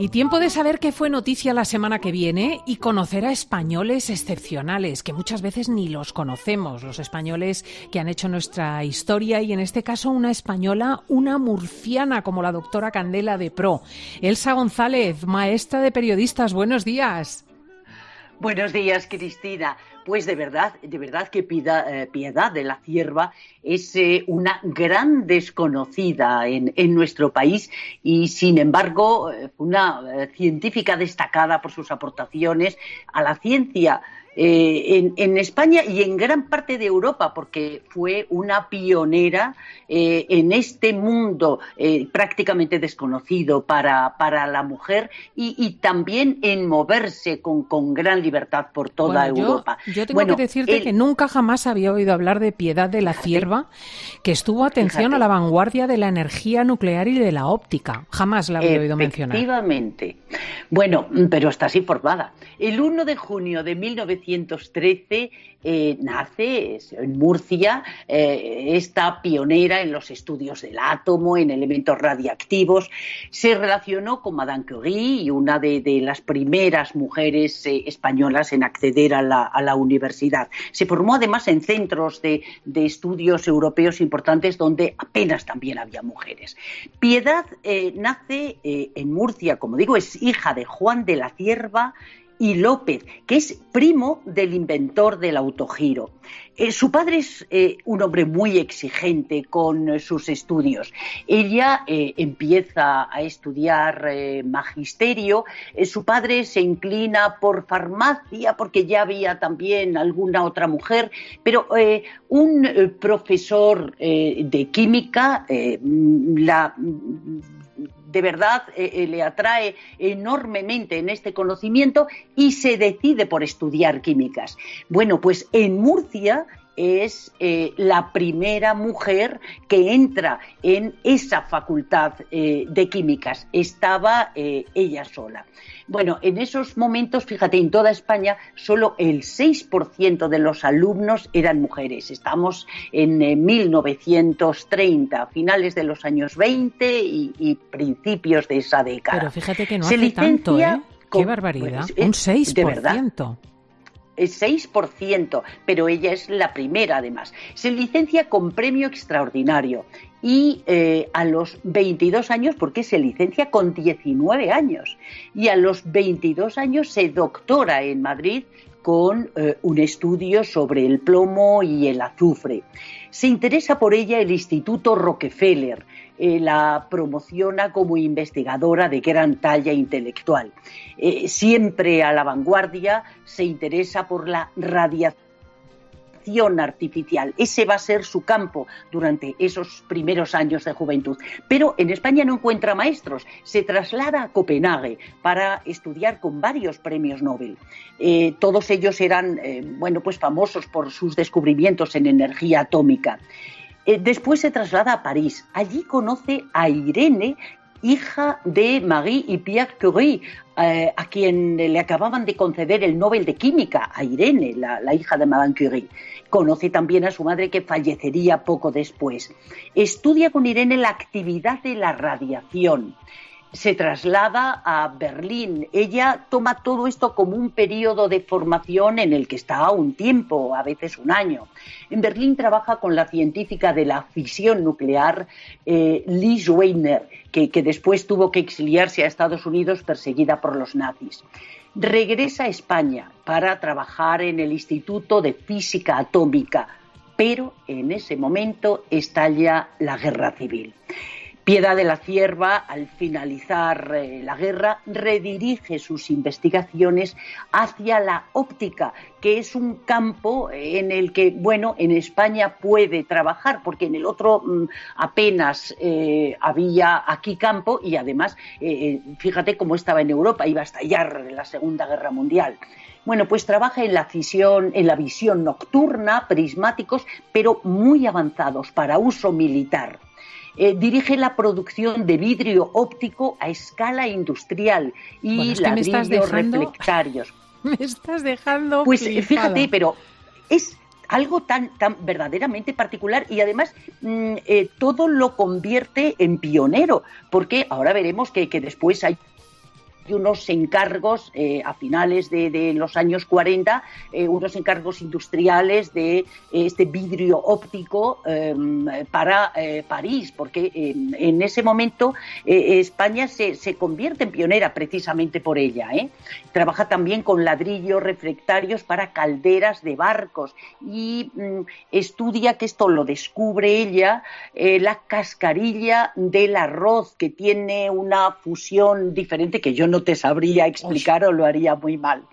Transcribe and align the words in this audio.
Y 0.00 0.08
tiempo 0.08 0.40
de 0.40 0.48
saber 0.48 0.78
qué 0.78 0.92
fue 0.92 1.10
noticia 1.10 1.52
la 1.52 1.66
semana 1.66 1.98
que 1.98 2.10
viene 2.10 2.62
y 2.64 2.76
conocer 2.76 3.26
a 3.26 3.32
españoles 3.32 4.08
excepcionales, 4.08 5.02
que 5.02 5.12
muchas 5.12 5.42
veces 5.42 5.68
ni 5.68 5.88
los 5.90 6.14
conocemos, 6.14 6.82
los 6.82 6.98
españoles 6.98 7.66
que 7.92 8.00
han 8.00 8.08
hecho 8.08 8.26
nuestra 8.26 8.82
historia 8.82 9.42
y 9.42 9.52
en 9.52 9.60
este 9.60 9.82
caso 9.82 10.08
una 10.08 10.30
española, 10.30 11.02
una 11.08 11.36
murciana 11.36 12.22
como 12.22 12.40
la 12.40 12.50
doctora 12.50 12.90
Candela 12.90 13.36
de 13.36 13.50
Pro. 13.50 13.82
Elsa 14.22 14.54
González, 14.54 15.26
maestra 15.26 15.82
de 15.82 15.92
periodistas, 15.92 16.54
buenos 16.54 16.86
días. 16.86 17.44
Buenos 18.38 18.72
días, 18.72 19.06
Cristina. 19.06 19.76
Pues 20.04 20.24
de 20.24 20.34
verdad, 20.34 20.74
de 20.82 20.98
verdad 20.98 21.28
que 21.28 21.46
eh, 21.50 22.08
Piedad 22.10 22.52
de 22.52 22.64
la 22.64 22.80
Cierva 22.84 23.32
es 23.62 23.94
eh, 23.96 24.24
una 24.28 24.58
gran 24.62 25.26
desconocida 25.26 26.48
en, 26.48 26.94
nuestro 26.94 27.32
país 27.32 27.70
y, 28.02 28.28
sin 28.28 28.58
embargo, 28.58 29.30
eh, 29.30 29.50
una 29.58 30.26
científica 30.34 30.96
destacada 30.96 31.60
por 31.60 31.70
sus 31.70 31.90
aportaciones 31.90 32.78
a 33.12 33.22
la 33.22 33.36
ciencia 33.36 34.00
eh, 34.36 35.12
en, 35.16 35.38
España 35.38 35.82
y 35.84 36.02
en 36.02 36.16
gran 36.16 36.48
parte 36.48 36.78
de 36.78 36.86
Europa, 36.86 37.34
porque 37.34 37.82
fue 37.88 38.26
una 38.30 38.68
pionera 38.68 39.56
eh, 39.88 40.26
en 40.28 40.52
este 40.52 40.92
mundo 40.92 41.58
eh, 41.76 42.06
prácticamente 42.12 42.78
desconocido 42.78 43.64
para, 43.64 44.16
para 44.18 44.46
la 44.46 44.62
mujer 44.62 45.10
y, 45.34 45.78
también 45.80 46.38
en 46.42 46.68
moverse 46.68 47.40
con, 47.40 47.64
con, 47.64 47.92
gran 47.92 48.22
libertad 48.22 48.66
por 48.72 48.90
toda 48.90 49.26
Europa. 49.26 49.78
Yo 49.86 50.06
tengo 50.06 50.24
que 50.24 50.36
decirte 50.36 50.80
que 50.80 50.92
nunca 50.92 51.26
jamás 51.26 51.66
había 51.66 51.92
oído 51.92 52.12
hablar 52.12 52.38
de 52.38 52.52
Piedad 52.52 52.88
de 52.88 53.02
la 53.02 53.14
Cierva, 53.14 53.68
que 54.22 54.30
estuvo 54.30 54.64
atención 54.64 55.12
a 55.12 55.18
la 55.18 55.26
vanguardia 55.26 55.86
de 55.86 55.96
la 55.96 56.08
energía 56.08 56.62
nuclear 56.62 57.08
y 57.08 57.18
de 57.18 57.32
la 57.32 57.46
óptica. 57.46 58.06
Jamás 58.10 58.48
la 58.48 58.60
había 58.60 58.78
oído 58.78 58.96
mencionar. 58.96 59.36
Efectivamente. 59.36 60.16
Bueno, 60.70 61.06
pero 61.28 61.48
está 61.48 61.66
así 61.66 61.80
formada. 61.80 62.32
El 62.58 62.80
1 62.80 63.04
de 63.04 63.16
junio 63.16 63.64
de 63.64 63.74
1900 63.74 64.19
1913 64.26 65.30
eh, 65.62 65.98
nace 66.00 66.78
en 66.92 67.18
Murcia 67.18 67.84
eh, 68.08 68.76
esta 68.76 69.20
pionera 69.20 69.82
en 69.82 69.92
los 69.92 70.10
estudios 70.10 70.62
del 70.62 70.78
átomo, 70.78 71.36
en 71.36 71.50
elementos 71.50 71.98
radiactivos. 71.98 72.90
Se 73.28 73.54
relacionó 73.54 74.22
con 74.22 74.36
Madame 74.36 74.64
Curie 74.64 75.22
y 75.22 75.30
una 75.30 75.58
de, 75.58 75.82
las 76.02 76.22
primeras 76.22 76.94
mujeres 76.94 77.66
eh, 77.66 77.84
españolas 77.86 78.54
en 78.54 78.64
acceder 78.64 79.12
a 79.12 79.20
la, 79.20 79.74
universidad. 79.74 80.48
Se 80.72 80.86
formó 80.86 81.14
además 81.14 81.46
en 81.46 81.60
centros 81.60 82.22
de, 82.22 82.42
de 82.64 82.86
estudios 82.86 83.46
europeos 83.46 84.00
importantes 84.00 84.56
donde 84.56 84.94
apenas 84.96 85.44
también 85.44 85.78
había 85.78 86.02
mujeres. 86.02 86.56
Piedad 86.98 87.44
nace 87.94 88.56
en 88.62 89.12
Murcia, 89.12 89.58
como 89.58 89.76
digo, 89.76 89.96
es 89.96 90.20
hija 90.20 90.54
de 90.54 90.64
Juan 90.64 91.04
de 91.04 91.16
la 91.16 91.30
Cierva 91.30 91.94
y 92.40 92.54
López, 92.54 93.04
que 93.26 93.36
es 93.36 93.60
primo 93.70 94.22
del 94.24 94.54
inventor 94.54 95.18
del 95.18 95.36
autogiro. 95.36 96.10
Eh, 96.56 96.72
su 96.72 96.90
padre 96.90 97.18
es 97.18 97.46
eh, 97.50 97.76
un 97.84 98.00
hombre 98.00 98.24
muy 98.24 98.56
exigente 98.56 99.44
con 99.44 99.90
eh, 99.90 99.98
sus 99.98 100.28
estudios. 100.30 100.92
Ella 101.26 101.84
empieza 101.86 103.08
a 103.14 103.20
estudiar 103.20 104.08
magisterio, 104.44 105.44
su 105.84 106.04
padre 106.04 106.44
se 106.44 106.60
inclina 106.60 107.36
por 107.40 107.66
farmacia 107.66 108.56
porque 108.56 108.86
ya 108.86 109.02
había 109.02 109.38
también 109.38 109.98
alguna 109.98 110.44
otra 110.44 110.66
mujer, 110.66 111.10
pero 111.42 111.66
un 112.28 112.96
profesor 112.98 113.96
de 113.96 114.68
química 114.72 115.46
la 115.48 116.74
de 118.10 118.22
verdad 118.22 118.62
eh, 118.76 118.90
eh, 118.94 119.06
le 119.06 119.22
atrae 119.22 119.76
enormemente 119.98 120.98
en 120.98 121.08
este 121.08 121.32
conocimiento 121.32 122.06
y 122.36 122.52
se 122.52 122.76
decide 122.76 123.26
por 123.26 123.42
estudiar 123.42 124.00
químicas. 124.00 124.56
Bueno, 124.88 125.20
pues 125.20 125.48
en 125.52 125.80
Murcia 125.80 126.46
es 127.02 127.32
eh, 127.40 127.72
la 127.76 128.12
primera 128.12 128.74
mujer 128.74 129.40
que 129.68 129.92
entra 129.92 130.40
en 130.62 130.94
esa 131.04 131.42
facultad 131.42 132.14
de 132.30 132.88
químicas. 132.88 133.46
Estaba 133.52 134.32
ella 134.34 135.04
sola. 135.04 135.44
Bueno, 135.90 136.18
en 136.22 136.38
esos 136.38 136.76
momentos, 136.76 137.24
fíjate, 137.24 137.58
en 137.58 137.68
toda 137.68 137.90
España 137.90 138.36
solo 138.54 138.94
el 138.96 139.22
6% 139.22 140.28
de 140.28 140.38
los 140.38 140.64
alumnos 140.64 141.28
eran 141.32 141.60
mujeres. 141.60 142.12
Estamos 142.12 142.68
en 142.92 143.18
1930, 143.44 145.20
eh, 145.20 145.26
finales 145.32 145.74
de 145.74 145.82
los 145.82 146.04
años 146.04 146.36
20 146.36 147.00
y, 147.02 147.58
principios 147.70 148.46
de 148.46 148.58
esa 148.58 148.84
década. 148.84 149.18
Pero 149.18 149.32
fíjate 149.32 149.66
que 149.66 149.78
no 149.78 149.86
hace 149.86 150.10
tanto, 150.12 150.60
¿eh? 150.60 150.80
Qué 151.10 151.24
barbaridad, 151.24 151.88
pues, 151.92 152.06
un 152.06 152.12
6%. 152.12 152.54
De 152.54 152.64
verdad. 152.64 152.94
6%, 154.28 155.42
pero 155.66 155.88
ella 155.88 156.12
es 156.12 156.28
la 156.28 156.52
primera 156.52 156.98
además. 156.98 157.32
Se 157.54 157.70
licencia 157.70 158.28
con 158.28 158.52
premio 158.52 158.86
extraordinario 158.86 159.84
y 160.22 160.62
eh, 160.66 161.08
a 161.12 161.24
los 161.24 161.58
22 161.64 162.30
años, 162.30 162.54
porque 162.58 162.82
se 162.82 162.98
licencia 162.98 163.50
con 163.50 163.72
19 163.74 164.50
años, 164.50 164.98
y 165.34 165.48
a 165.48 165.56
los 165.56 165.90
22 165.90 166.58
años 166.58 166.90
se 166.90 167.08
doctora 167.08 167.82
en 167.82 168.02
Madrid 168.02 168.44
con 168.82 169.30
eh, 169.36 169.58
un 169.62 169.78
estudio 169.78 170.44
sobre 170.44 170.86
el 170.86 171.00
plomo 171.00 171.62
y 171.62 171.86
el 171.88 172.00
azufre. 172.00 172.62
Se 173.10 173.26
interesa 173.26 173.78
por 173.78 173.94
ella 173.94 174.20
el 174.20 174.30
Instituto 174.30 174.94
Rockefeller, 174.94 175.84
eh, 176.20 176.38
la 176.38 176.86
promociona 176.90 177.72
como 177.72 177.96
investigadora 177.96 178.88
de 178.88 179.00
gran 179.00 179.36
talla 179.36 179.72
intelectual. 179.72 180.52
siempre 181.26 182.02
a 182.02 182.12
la 182.12 182.24
vanguardia, 182.24 183.02
se 183.24 183.44
interesa 183.44 184.06
por 184.06 184.28
la 184.28 184.50
radiación 184.54 185.30
artificial. 186.58 187.34
Ese 187.36 187.64
va 187.64 187.74
a 187.74 187.78
ser 187.78 188.04
su 188.04 188.24
campo 188.24 188.66
durante 188.90 189.34
esos 189.38 189.84
primeros 189.88 190.34
años 190.34 190.64
de 190.64 190.72
juventud. 190.72 191.16
Pero 191.48 191.74
en 191.78 191.90
España 191.90 192.24
no 192.24 192.34
encuentra 192.34 192.74
maestros. 192.74 193.26
Se 193.42 193.62
traslada 193.62 194.22
a 194.22 194.28
Copenhague 194.28 194.98
para 195.22 195.62
estudiar 195.64 196.20
con 196.20 196.40
varios 196.40 196.78
premios 196.78 197.22
Nobel. 197.22 197.56
Eh, 197.98 198.34
todos 198.38 198.70
ellos 198.70 199.00
eran, 199.00 199.38
eh, 199.42 199.62
bueno, 199.78 200.00
pues 200.00 200.18
famosos 200.18 200.66
por 200.66 200.90
sus 200.90 201.16
descubrimientos 201.16 201.94
en 201.96 202.06
energía 202.06 202.60
atómica. 202.60 203.18
Eh, 203.86 203.98
después 204.00 204.40
se 204.40 204.50
traslada 204.50 204.92
a 204.92 205.02
París. 205.02 205.46
Allí 205.52 205.82
conoce 205.82 206.44
a 206.52 206.68
Irene, 206.68 207.36
hija 207.82 208.40
de 208.44 208.80
Marie 208.80 209.24
y 209.26 209.38
Pierre 209.38 209.76
Curie, 209.80 210.20
eh, 210.56 210.92
a 210.94 211.04
quien 211.06 211.56
le 211.56 211.78
acababan 211.78 212.26
de 212.26 212.36
conceder 212.36 212.84
el 212.84 212.98
Nobel 212.98 213.24
de 213.24 213.34
Química, 213.34 213.90
a 213.94 214.04
Irene, 214.04 214.52
la, 214.54 214.80
la, 214.80 214.94
hija 214.94 215.16
de 215.16 215.26
Madame 215.26 215.54
Curie. 215.54 215.88
Conoce 216.28 216.68
también 216.68 217.04
a 217.04 217.10
su 217.10 217.24
madre 217.24 217.48
que 217.48 217.62
fallecería 217.62 218.44
poco 218.44 218.70
después. 218.70 219.34
Estudia 219.74 220.30
con 220.30 220.44
Irene 220.46 220.76
la 220.76 220.90
actividad 220.90 221.62
de 221.62 221.74
la 221.74 221.92
radiación 221.92 222.94
se 223.52 223.74
traslada 223.74 224.62
a 224.64 224.88
Berlín. 224.88 225.68
Ella 225.72 226.26
toma 226.28 226.62
todo 226.62 226.86
esto 226.86 227.14
como 227.14 227.36
un 227.36 227.50
periodo 227.50 228.08
de 228.08 228.20
formación 228.20 228.98
en 228.98 229.12
el 229.12 229.26
que 229.26 229.36
está 229.36 229.70
un 229.70 229.94
tiempo, 229.94 230.54
a 230.54 230.62
veces 230.62 230.98
un 230.98 231.10
año. 231.10 231.48
En 231.90 232.00
Berlín 232.00 232.36
trabaja 232.36 232.76
con 232.76 232.94
la 232.94 233.06
científica 233.06 233.72
de 233.72 233.84
la 233.84 234.02
fisión 234.02 234.62
nuclear, 234.62 235.26
eh, 235.66 236.04
Weiner, 236.48 237.08
que, 237.32 237.50
que 237.50 237.62
después 237.62 238.06
tuvo 238.06 238.30
que 238.30 238.40
exiliarse 238.40 239.02
a 239.02 239.06
Estados 239.06 239.46
Unidos 239.46 239.82
perseguida 239.82 240.40
por 240.40 240.56
los 240.56 240.74
nazis. 240.74 241.24
Regresa 241.74 242.44
a 242.44 242.48
España 242.48 243.10
para 243.24 243.60
trabajar 243.60 244.22
en 244.22 244.40
el 244.40 244.52
Instituto 244.52 245.22
de 245.22 245.32
Física 245.32 245.98
Atómica, 245.98 246.68
pero 247.16 247.54
en 247.66 247.92
ese 247.92 248.16
momento 248.16 248.84
estalla 248.90 249.68
la 249.78 249.96
guerra 249.96 250.32
civil. 250.32 250.74
Piedad 251.50 251.74
de 251.74 251.82
la 251.82 251.96
Cierva, 251.96 252.58
al 252.58 252.86
finalizar 252.86 253.92
eh, 253.96 254.22
la 254.22 254.36
guerra, 254.36 254.82
redirige 254.86 255.80
sus 255.80 256.08
investigaciones 256.08 257.16
hacia 257.50 257.98
la 257.98 258.26
óptica, 258.34 258.94
que 259.20 259.38
es 259.38 259.56
un 259.56 259.78
campo 259.84 260.48
en 260.52 260.92
el 260.92 261.12
que, 261.12 261.32
bueno, 261.32 261.74
en 261.76 261.90
España 261.90 262.54
puede 262.58 263.02
trabajar, 263.02 263.62
porque 263.64 263.86
en 263.86 263.96
el 263.96 264.06
otro 264.06 264.44
mm, 264.46 264.68
apenas 264.94 265.74
eh, 265.80 266.36
había 266.40 267.02
aquí 267.04 267.34
campo 267.34 267.80
y 267.82 267.96
además, 267.96 268.36
eh, 268.60 269.00
fíjate 269.18 269.56
cómo 269.56 269.74
estaba 269.74 270.02
en 270.02 270.10
Europa, 270.10 270.46
iba 270.46 270.60
a 270.60 270.62
estallar 270.62 271.32
la 271.32 271.44
Segunda 271.44 271.84
Guerra 271.88 272.12
Mundial. 272.12 272.58
Bueno, 273.04 273.26
pues 273.26 273.44
trabaja 273.44 273.82
en 273.82 273.94
la 273.94 274.06
en 274.12 274.86
la 274.86 274.94
visión 274.94 275.42
nocturna, 275.42 276.28
prismáticos, 276.28 277.04
pero 277.32 277.60
muy 277.64 278.06
avanzados 278.06 278.70
para 278.70 278.98
uso 278.98 279.32
militar. 279.32 279.98
Eh, 280.56 280.74
dirige 280.76 281.16
la 281.16 281.36
producción 281.36 282.06
de 282.06 282.16
vidrio 282.16 282.70
óptico 282.72 283.36
a 283.40 283.48
escala 283.48 284.08
industrial 284.08 284.92
y 285.22 285.54
ladrillos 285.54 286.30
reflectarios. 286.30 287.32
Me 287.62 287.76
estás 287.78 288.22
dejando. 288.22 288.84
Pues 288.84 289.02
fíjate, 289.02 289.68
pero 289.68 289.94
es 290.48 290.76
algo 291.08 291.42
tan, 291.42 291.70
tan 291.78 291.96
verdaderamente 292.00 292.72
particular 292.72 293.26
y 293.28 293.40
además 293.40 293.74
mm, 294.00 294.36
eh, 294.46 294.68
todo 294.78 295.08
lo 295.08 295.36
convierte 295.36 296.14
en 296.18 296.38
pionero, 296.38 297.02
porque 297.30 297.66
ahora 297.68 297.92
veremos 297.92 298.30
que, 298.30 298.48
que 298.48 298.60
después 298.60 299.02
hay 299.04 299.18
unos 300.14 300.48
encargos 300.48 301.30
eh, 301.34 301.62
a 301.64 301.74
finales 301.74 302.30
de, 302.30 302.72
los 302.74 302.96
años 302.96 303.24
40, 303.26 303.82
eh, 304.12 304.28
unos 304.28 304.56
encargos 304.56 305.02
industriales 305.02 305.92
de 305.92 306.18
eh, 306.18 306.24
este 306.52 306.84
vidrio 306.84 307.38
óptico 307.38 308.22
em, 308.26 308.86
para 309.10 309.52
París, 309.88 310.32
porque 310.32 310.70
em, 310.74 311.14
en 311.14 311.42
ese 311.42 311.62
momento 311.62 312.14
España 312.44 313.28
se, 313.28 313.54
se, 313.54 313.74
convierte 313.74 314.24
en 314.24 314.30
pionera 314.30 314.74
precisamente 314.74 315.40
por 315.40 315.58
ella. 315.58 315.88
Trabaja 316.52 316.88
también 316.88 317.22
con 317.22 317.44
ladrillos 317.44 318.02
reflectarios 318.02 318.82
para 318.82 319.12
calderas 319.12 319.82
de 319.82 319.96
barcos 319.96 320.54
y 320.80 321.30
mm, 321.34 321.60
estudia, 321.92 322.54
que 322.58 322.64
esto 322.64 322.88
lo 322.88 323.04
descubre 323.04 323.76
ella, 323.76 324.22
la 324.54 325.00
cascarilla 325.06 326.12
del 326.16 326.56
arroz, 326.56 327.14
que 327.16 327.30
tiene 327.30 327.90
una 327.90 328.32
fusión 328.32 329.14
diferente 329.14 329.60
que 329.60 329.74
yo 329.74 329.86
no 329.86 329.99
te 330.02 330.16
sabría 330.16 330.66
explicar 330.66 331.24
o 331.24 331.32
lo 331.32 331.44
haría 331.44 331.74
muy 331.74 331.96
mal. 331.96 332.24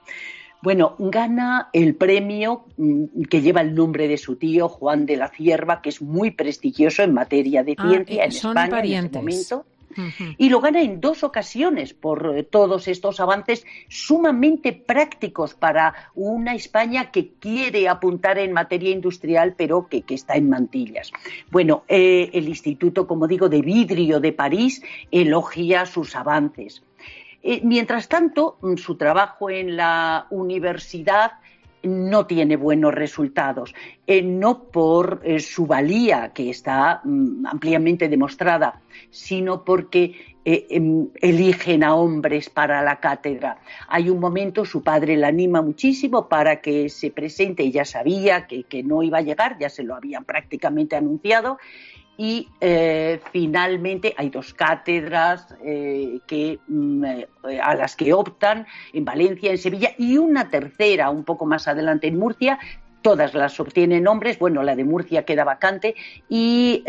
Bueno, 0.61 0.95
gana 0.97 1.69
el 1.71 1.95
premio 1.95 2.65
mm, 2.77 3.23
que 3.29 3.41
lleva 3.41 3.61
el 3.61 3.75
nombre 3.75 4.07
de 4.07 4.17
su 4.17 4.35
tío, 4.37 4.69
Juan 4.69 5.05
de 5.05 5.17
la 5.17 5.29
Cierva, 5.29 5.81
que 5.81 5.89
es 5.89 6.01
muy 6.01 6.31
prestigioso 6.31 7.03
en 7.03 7.13
materia 7.13 7.63
de 7.63 7.75
ah, 7.77 7.87
ciencia 7.87 8.23
en 8.23 8.31
España 8.31 8.79
en 8.79 9.05
ese 9.05 9.09
momento. 9.09 9.65
Y 10.37 10.49
lo 10.49 10.61
gana 10.61 10.81
en 10.81 11.01
dos 11.01 11.23
ocasiones 11.23 11.93
por 11.93 12.37
eh, 12.37 12.43
todos 12.43 12.87
estos 12.87 13.19
avances 13.19 13.65
sumamente 13.87 14.73
prácticos 14.73 15.55
para 15.55 16.11
una 16.13 16.53
España 16.53 17.11
que 17.11 17.31
quiere 17.39 17.87
apuntar 17.87 18.37
en 18.37 18.53
materia 18.53 18.91
industrial, 18.91 19.55
pero 19.57 19.87
que, 19.87 20.03
está 20.09 20.35
en 20.35 20.49
mantillas. 20.49 21.11
Bueno, 21.49 21.83
eh, 21.87 22.29
el 22.33 22.47
Instituto, 22.47 23.07
como 23.07 23.27
digo, 23.27 23.49
de 23.49 23.61
Vidrio 23.61 24.19
de 24.19 24.33
París 24.33 24.83
elogia 25.11 25.85
sus 25.85 26.15
avances. 26.15 26.83
Eh, 27.44 27.62
mientras 27.63 28.07
tanto, 28.07 28.57
mm, 28.62 28.75
su 28.75 28.95
trabajo 28.95 29.50
en 29.50 29.75
la 29.75 30.28
universidad 30.30 31.34
no 31.84 32.25
tiene 32.25 32.57
buenos 32.57 32.94
resultados, 32.94 33.74
eh, 34.07 34.22
no 34.22 34.63
por 34.63 35.22
eh, 35.24 35.39
su 35.39 35.66
valía, 35.66 36.31
que 36.34 36.50
está 36.50 37.01
mm, 37.04 37.45
ampliamente 37.45 38.10
demostrada, 38.10 38.81
sino 39.10 39.63
porque 39.63 40.38
em, 40.44 41.10
eligen 41.22 41.84
a 41.84 41.94
hombres 41.95 42.50
para 42.50 42.81
la 42.81 43.00
cátedra. 43.00 43.60
Hay 43.89 44.10
un 44.10 44.19
momento, 44.19 44.66
su 44.66 44.81
padre 44.81 45.18
la 45.18 45.28
anima 45.28 45.62
muchísimo 45.62 46.30
para 46.30 46.62
que 46.62 46.89
se 46.89 47.12
presente, 47.12 47.63
ella 47.63 47.86
sabía 47.86 48.48
que, 48.48 48.63
que 48.63 48.81
no 48.81 49.04
iba 49.04 49.18
a 49.19 49.22
llegar, 49.22 49.57
ya 49.60 49.69
se 49.69 49.84
lo 49.84 49.94
habían 49.94 50.24
prácticamente 50.24 50.95
anunciado, 50.95 51.57
y 52.17 52.49
eh, 52.59 53.19
finalmente 53.31 54.13
hay 54.17 54.29
dos 54.29 54.53
cátedras 54.53 55.55
eh, 55.63 56.19
que, 56.25 56.59
mm, 56.67 57.05
eh, 57.05 57.27
a 57.61 57.75
las 57.75 57.95
que 57.95 58.11
optan 58.11 58.65
en 58.91 59.05
Valencia, 59.05 59.51
en 59.51 59.59
Sevilla 59.59 59.91
y 59.97 60.17
una 60.17 60.49
tercera 60.49 61.11
un 61.11 61.23
poco 61.23 61.45
más 61.45 61.67
adelante 61.67 62.07
en 62.07 62.17
Murcia. 62.17 62.57
Todas 63.03 63.35
las 63.35 63.59
obtienen 63.59 64.07
hombres, 64.07 64.39
bueno, 64.39 64.63
la 64.63 64.75
de 64.75 64.83
Murcia 64.83 65.23
queda 65.23 65.45
vacante 65.45 65.95
y 66.27 66.83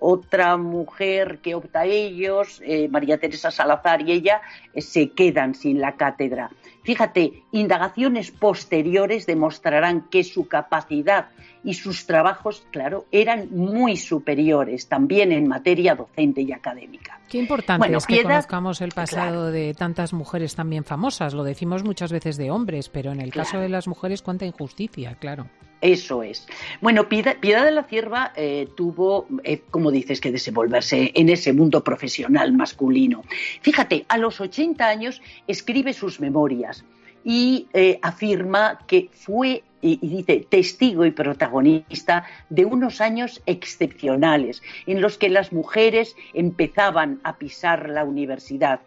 otra 0.00 0.56
mujer 0.56 1.38
que 1.40 1.54
opta 1.54 1.80
a 1.80 1.84
ellos, 1.84 2.60
María 2.90 3.18
Teresa 3.18 3.52
Salazar 3.52 4.00
y 4.00 4.10
ella, 4.10 4.40
se 4.76 5.10
quedan 5.10 5.54
sin 5.54 5.80
la 5.80 5.92
cátedra. 5.92 6.50
Fíjate, 6.82 7.44
indagaciones 7.52 8.30
posteriores 8.30 9.26
demostrarán 9.26 10.08
que 10.10 10.24
su 10.24 10.48
capacidad 10.48 11.28
y 11.64 11.74
sus 11.74 12.06
trabajos, 12.06 12.66
claro, 12.72 13.06
eran 13.12 13.48
muy 13.52 13.96
superiores 13.96 14.88
también 14.88 15.30
en 15.30 15.46
materia 15.46 15.94
docente 15.94 16.40
y 16.42 16.52
académica. 16.52 17.20
Qué 17.28 17.38
importante 17.38 17.96
es 17.96 18.06
que 18.06 18.22
conozcamos 18.22 18.80
el 18.80 18.90
pasado 18.90 19.50
de 19.52 19.74
tantas 19.74 20.12
mujeres 20.12 20.56
también 20.56 20.84
famosas. 20.84 21.34
Lo 21.34 21.44
decimos 21.44 21.84
muchas 21.84 22.10
veces 22.10 22.36
de 22.36 22.50
hombres, 22.50 22.88
pero 22.88 23.12
en 23.12 23.20
el 23.20 23.32
caso 23.32 23.58
de 23.58 23.68
las 23.68 23.86
mujeres, 23.86 24.22
cuánta 24.22 24.44
injusticia, 24.44 25.14
claro. 25.14 25.46
Eso 25.82 26.22
es. 26.22 26.46
Bueno, 26.80 27.08
Piedad, 27.08 27.34
de 27.40 27.70
la 27.72 27.82
Cierva 27.82 28.32
eh, 28.36 28.68
tuvo, 28.76 29.26
eh, 29.42 29.62
como 29.68 29.90
dices, 29.90 30.20
que 30.20 30.30
desenvolverse 30.30 31.10
en 31.12 31.28
ese 31.28 31.52
mundo 31.52 31.82
profesional 31.82 32.52
masculino. 32.52 33.24
Fíjate, 33.62 34.06
a 34.08 34.16
los 34.16 34.40
80 34.40 34.86
años 34.86 35.20
escribe 35.48 35.92
sus 35.92 36.20
memorias 36.20 36.84
y 37.24 37.66
eh, 37.72 37.98
afirma 38.00 38.78
que 38.86 39.10
fue 39.12 39.64
y, 39.80 39.96
dice 40.06 40.46
testigo 40.48 41.04
y 41.04 41.10
protagonista 41.10 42.26
de 42.48 42.64
unos 42.64 43.00
años 43.00 43.42
excepcionales 43.46 44.62
en 44.86 45.00
los 45.00 45.18
que 45.18 45.30
las 45.30 45.52
mujeres 45.52 46.14
empezaban 46.32 47.20
a 47.24 47.38
pisar 47.38 47.88
la 47.88 48.04
universidad 48.04 48.80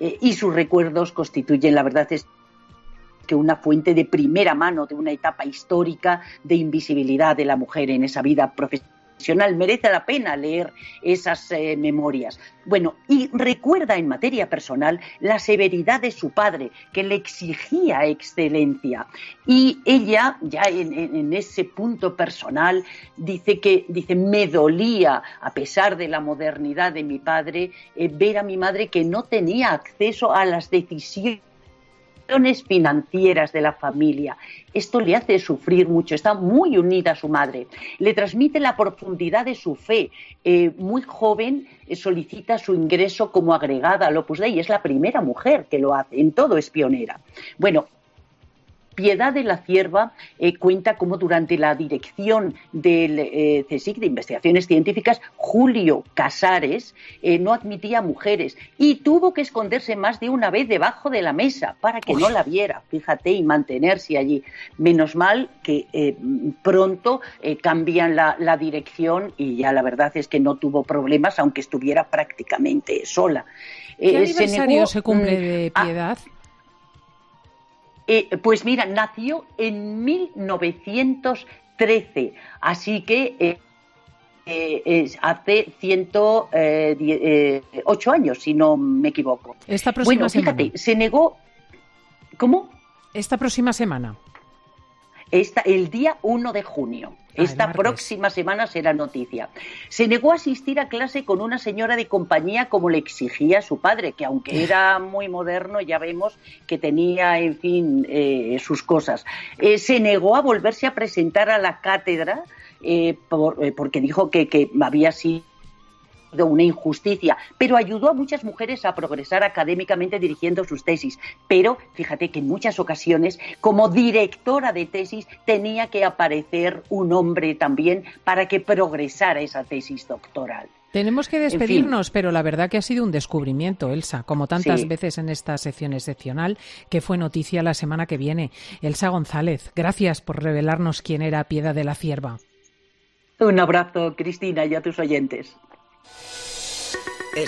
y 0.00 0.32
sus 0.32 0.54
recuerdos 0.54 1.12
constituyen, 1.12 1.74
la 1.74 1.82
verdad 1.82 2.10
es 2.10 2.26
que 3.30 3.36
una 3.36 3.54
fuente 3.54 3.94
de 3.94 4.04
primera 4.04 4.56
mano 4.56 4.86
de 4.86 4.96
una 4.96 5.12
etapa 5.12 5.44
histórica 5.44 6.20
de 6.42 6.56
invisibilidad 6.56 7.36
de 7.36 7.44
la 7.44 7.54
mujer 7.54 7.88
en 7.88 8.02
esa 8.02 8.22
vida 8.22 8.52
profesional. 8.56 9.54
Merece 9.54 9.88
la 9.88 10.04
pena 10.04 10.36
leer 10.36 10.72
esas 11.00 11.52
eh, 11.52 11.76
memorias. 11.76 12.40
Bueno, 12.64 12.96
y 13.06 13.30
recuerda 13.32 13.94
en 13.94 14.08
materia 14.08 14.50
personal 14.50 14.98
la 15.20 15.38
severidad 15.38 16.00
de 16.00 16.10
su 16.10 16.30
padre, 16.30 16.72
que 16.92 17.04
le 17.04 17.14
exigía 17.14 18.04
excelencia. 18.04 19.06
Y 19.46 19.78
ella, 19.84 20.36
ya 20.40 20.62
en, 20.62 21.32
ese 21.32 21.62
punto 21.62 22.16
personal, 22.16 22.82
dice 23.16 23.60
que 23.60 23.84
dice, 23.86 24.16
me 24.16 24.48
dolía, 24.48 25.22
a 25.40 25.54
pesar 25.54 25.96
de 25.96 26.08
la 26.08 26.18
modernidad 26.18 26.92
de 26.92 27.04
mi 27.04 27.20
padre, 27.20 27.70
eh, 27.94 28.08
ver 28.12 28.38
a 28.38 28.42
mi 28.42 28.56
madre 28.56 28.88
que 28.88 29.04
no 29.04 29.22
tenía 29.22 29.70
acceso 29.70 30.32
a 30.32 30.44
las 30.44 30.68
decisiones 30.68 31.38
financieras 32.66 33.52
de 33.52 33.60
la 33.60 33.72
familia. 33.72 34.36
Esto 34.72 35.00
le 35.00 35.16
hace 35.16 35.38
sufrir 35.38 35.88
mucho, 35.88 36.14
está 36.14 36.34
muy 36.34 36.78
unida 36.78 37.12
a 37.12 37.16
su 37.16 37.28
madre, 37.28 37.66
le 37.98 38.14
transmite 38.14 38.60
la 38.60 38.76
profundidad 38.76 39.44
de 39.44 39.54
su 39.54 39.74
fe. 39.74 40.10
Eh, 40.44 40.70
muy 40.78 41.02
joven 41.02 41.66
eh, 41.86 41.96
solicita 41.96 42.58
su 42.58 42.74
ingreso 42.74 43.32
como 43.32 43.52
agregada 43.54 44.06
al 44.06 44.16
Opus 44.16 44.38
Dei, 44.38 44.58
es 44.58 44.68
la 44.68 44.82
primera 44.82 45.20
mujer 45.20 45.66
que 45.70 45.78
lo 45.78 45.94
hace, 45.94 46.20
en 46.20 46.32
todo 46.32 46.56
es 46.56 46.70
pionera. 46.70 47.20
Bueno, 47.58 47.86
Piedad 49.00 49.32
de 49.32 49.44
la 49.44 49.56
Cierva 49.56 50.12
eh, 50.38 50.58
cuenta 50.58 50.98
como 50.98 51.16
durante 51.16 51.56
la 51.56 51.74
dirección 51.74 52.54
del 52.70 53.18
eh, 53.18 53.64
CSIC 53.66 53.96
de 53.96 54.06
Investigaciones 54.06 54.66
Científicas, 54.66 55.22
Julio 55.36 56.04
Casares 56.12 56.94
eh, 57.22 57.38
no 57.38 57.54
admitía 57.54 58.02
mujeres 58.02 58.58
y 58.76 58.96
tuvo 58.96 59.32
que 59.32 59.40
esconderse 59.40 59.96
más 59.96 60.20
de 60.20 60.28
una 60.28 60.50
vez 60.50 60.68
debajo 60.68 61.08
de 61.08 61.22
la 61.22 61.32
mesa 61.32 61.76
para 61.80 62.00
que 62.00 62.12
no 62.12 62.28
la 62.28 62.42
viera, 62.42 62.82
fíjate, 62.90 63.30
y 63.30 63.42
mantenerse 63.42 64.18
allí. 64.18 64.44
Menos 64.76 65.16
mal 65.16 65.48
que 65.62 65.86
pronto 66.62 67.22
cambian 67.62 68.14
la, 68.16 68.56
dirección 68.60 69.32
y 69.38 69.56
ya 69.56 69.72
la 69.72 69.80
verdad 69.80 70.12
es 70.14 70.28
que 70.28 70.40
no 70.40 70.56
tuvo 70.56 70.82
problemas, 70.82 71.38
aunque 71.38 71.62
estuviera 71.62 72.04
prácticamente 72.04 73.06
sola. 73.06 73.46
¿Qué 73.98 74.16
aniversario 74.16 74.86
se, 74.86 75.00
cumple 75.00 75.38
mm, 75.38 75.40
de 75.40 75.72
Piedad? 75.74 76.18
Eh, 78.12 78.36
pues 78.38 78.64
mira, 78.64 78.86
nació 78.86 79.44
en 79.56 80.02
1913, 80.02 82.34
así 82.60 83.02
que 83.02 83.36
eh, 83.38 83.56
eh, 84.46 85.12
hace 85.22 85.72
108 85.78 88.10
años, 88.10 88.42
si 88.42 88.52
no 88.52 88.76
me 88.76 89.10
equivoco. 89.10 89.54
Esta 89.68 89.92
próxima 89.92 90.22
bueno, 90.22 90.28
fíjate, 90.28 90.76
se 90.76 90.96
negó. 90.96 91.36
¿Cómo? 92.36 92.68
Esta 93.14 93.36
próxima 93.36 93.72
semana. 93.72 94.16
Esta, 95.30 95.60
el 95.60 95.88
día 95.88 96.16
1 96.22 96.52
de 96.52 96.64
junio. 96.64 97.14
Esta 97.34 97.72
próxima 97.72 98.30
semana 98.30 98.66
será 98.66 98.92
noticia. 98.92 99.48
Se 99.88 100.08
negó 100.08 100.32
a 100.32 100.36
asistir 100.36 100.80
a 100.80 100.88
clase 100.88 101.24
con 101.24 101.40
una 101.40 101.58
señora 101.58 101.96
de 101.96 102.06
compañía 102.06 102.68
como 102.68 102.90
le 102.90 102.98
exigía 102.98 103.62
su 103.62 103.80
padre, 103.80 104.12
que 104.12 104.24
aunque 104.24 104.62
era 104.62 104.98
muy 104.98 105.28
moderno, 105.28 105.80
ya 105.80 105.98
vemos 105.98 106.38
que 106.66 106.78
tenía, 106.78 107.38
en 107.38 107.56
fin, 107.56 108.06
eh, 108.08 108.58
sus 108.60 108.82
cosas. 108.82 109.24
Eh, 109.58 109.78
se 109.78 110.00
negó 110.00 110.36
a 110.36 110.42
volverse 110.42 110.86
a 110.86 110.94
presentar 110.94 111.50
a 111.50 111.58
la 111.58 111.80
cátedra 111.80 112.44
eh, 112.82 113.16
porque 113.28 114.00
dijo 114.00 114.30
que, 114.30 114.48
que 114.48 114.70
había 114.80 115.12
sido 115.12 115.49
una 116.32 116.62
injusticia, 116.62 117.36
pero 117.58 117.76
ayudó 117.76 118.10
a 118.10 118.14
muchas 118.14 118.44
mujeres 118.44 118.84
a 118.84 118.94
progresar 118.94 119.44
académicamente 119.44 120.18
dirigiendo 120.18 120.64
sus 120.64 120.84
tesis. 120.84 121.18
Pero 121.48 121.78
fíjate 121.94 122.30
que 122.30 122.38
en 122.40 122.48
muchas 122.48 122.78
ocasiones, 122.78 123.38
como 123.60 123.88
directora 123.88 124.72
de 124.72 124.86
tesis, 124.86 125.26
tenía 125.44 125.88
que 125.88 126.04
aparecer 126.04 126.82
un 126.88 127.12
hombre 127.12 127.54
también 127.54 128.04
para 128.24 128.46
que 128.46 128.60
progresara 128.60 129.40
esa 129.40 129.64
tesis 129.64 130.06
doctoral. 130.06 130.68
Tenemos 130.92 131.28
que 131.28 131.38
despedirnos, 131.38 132.10
pero 132.10 132.32
la 132.32 132.42
verdad 132.42 132.68
que 132.68 132.76
ha 132.76 132.82
sido 132.82 133.04
un 133.04 133.12
descubrimiento, 133.12 133.90
Elsa, 133.90 134.24
como 134.24 134.48
tantas 134.48 134.88
veces 134.88 135.18
en 135.18 135.28
esta 135.28 135.56
sección 135.56 135.92
excepcional 135.92 136.58
que 136.88 137.00
fue 137.00 137.16
noticia 137.16 137.62
la 137.62 137.74
semana 137.74 138.06
que 138.06 138.16
viene. 138.16 138.50
Elsa 138.82 139.08
González, 139.08 139.70
gracias 139.76 140.20
por 140.20 140.42
revelarnos 140.42 141.00
quién 141.00 141.22
era 141.22 141.44
Piedad 141.44 141.76
de 141.76 141.84
la 141.84 141.94
Cierva. 141.94 142.38
Un 143.38 143.60
abrazo, 143.60 144.16
Cristina, 144.16 144.66
y 144.66 144.74
a 144.74 144.82
tus 144.82 144.98
oyentes. 144.98 145.56
え? 146.06 146.49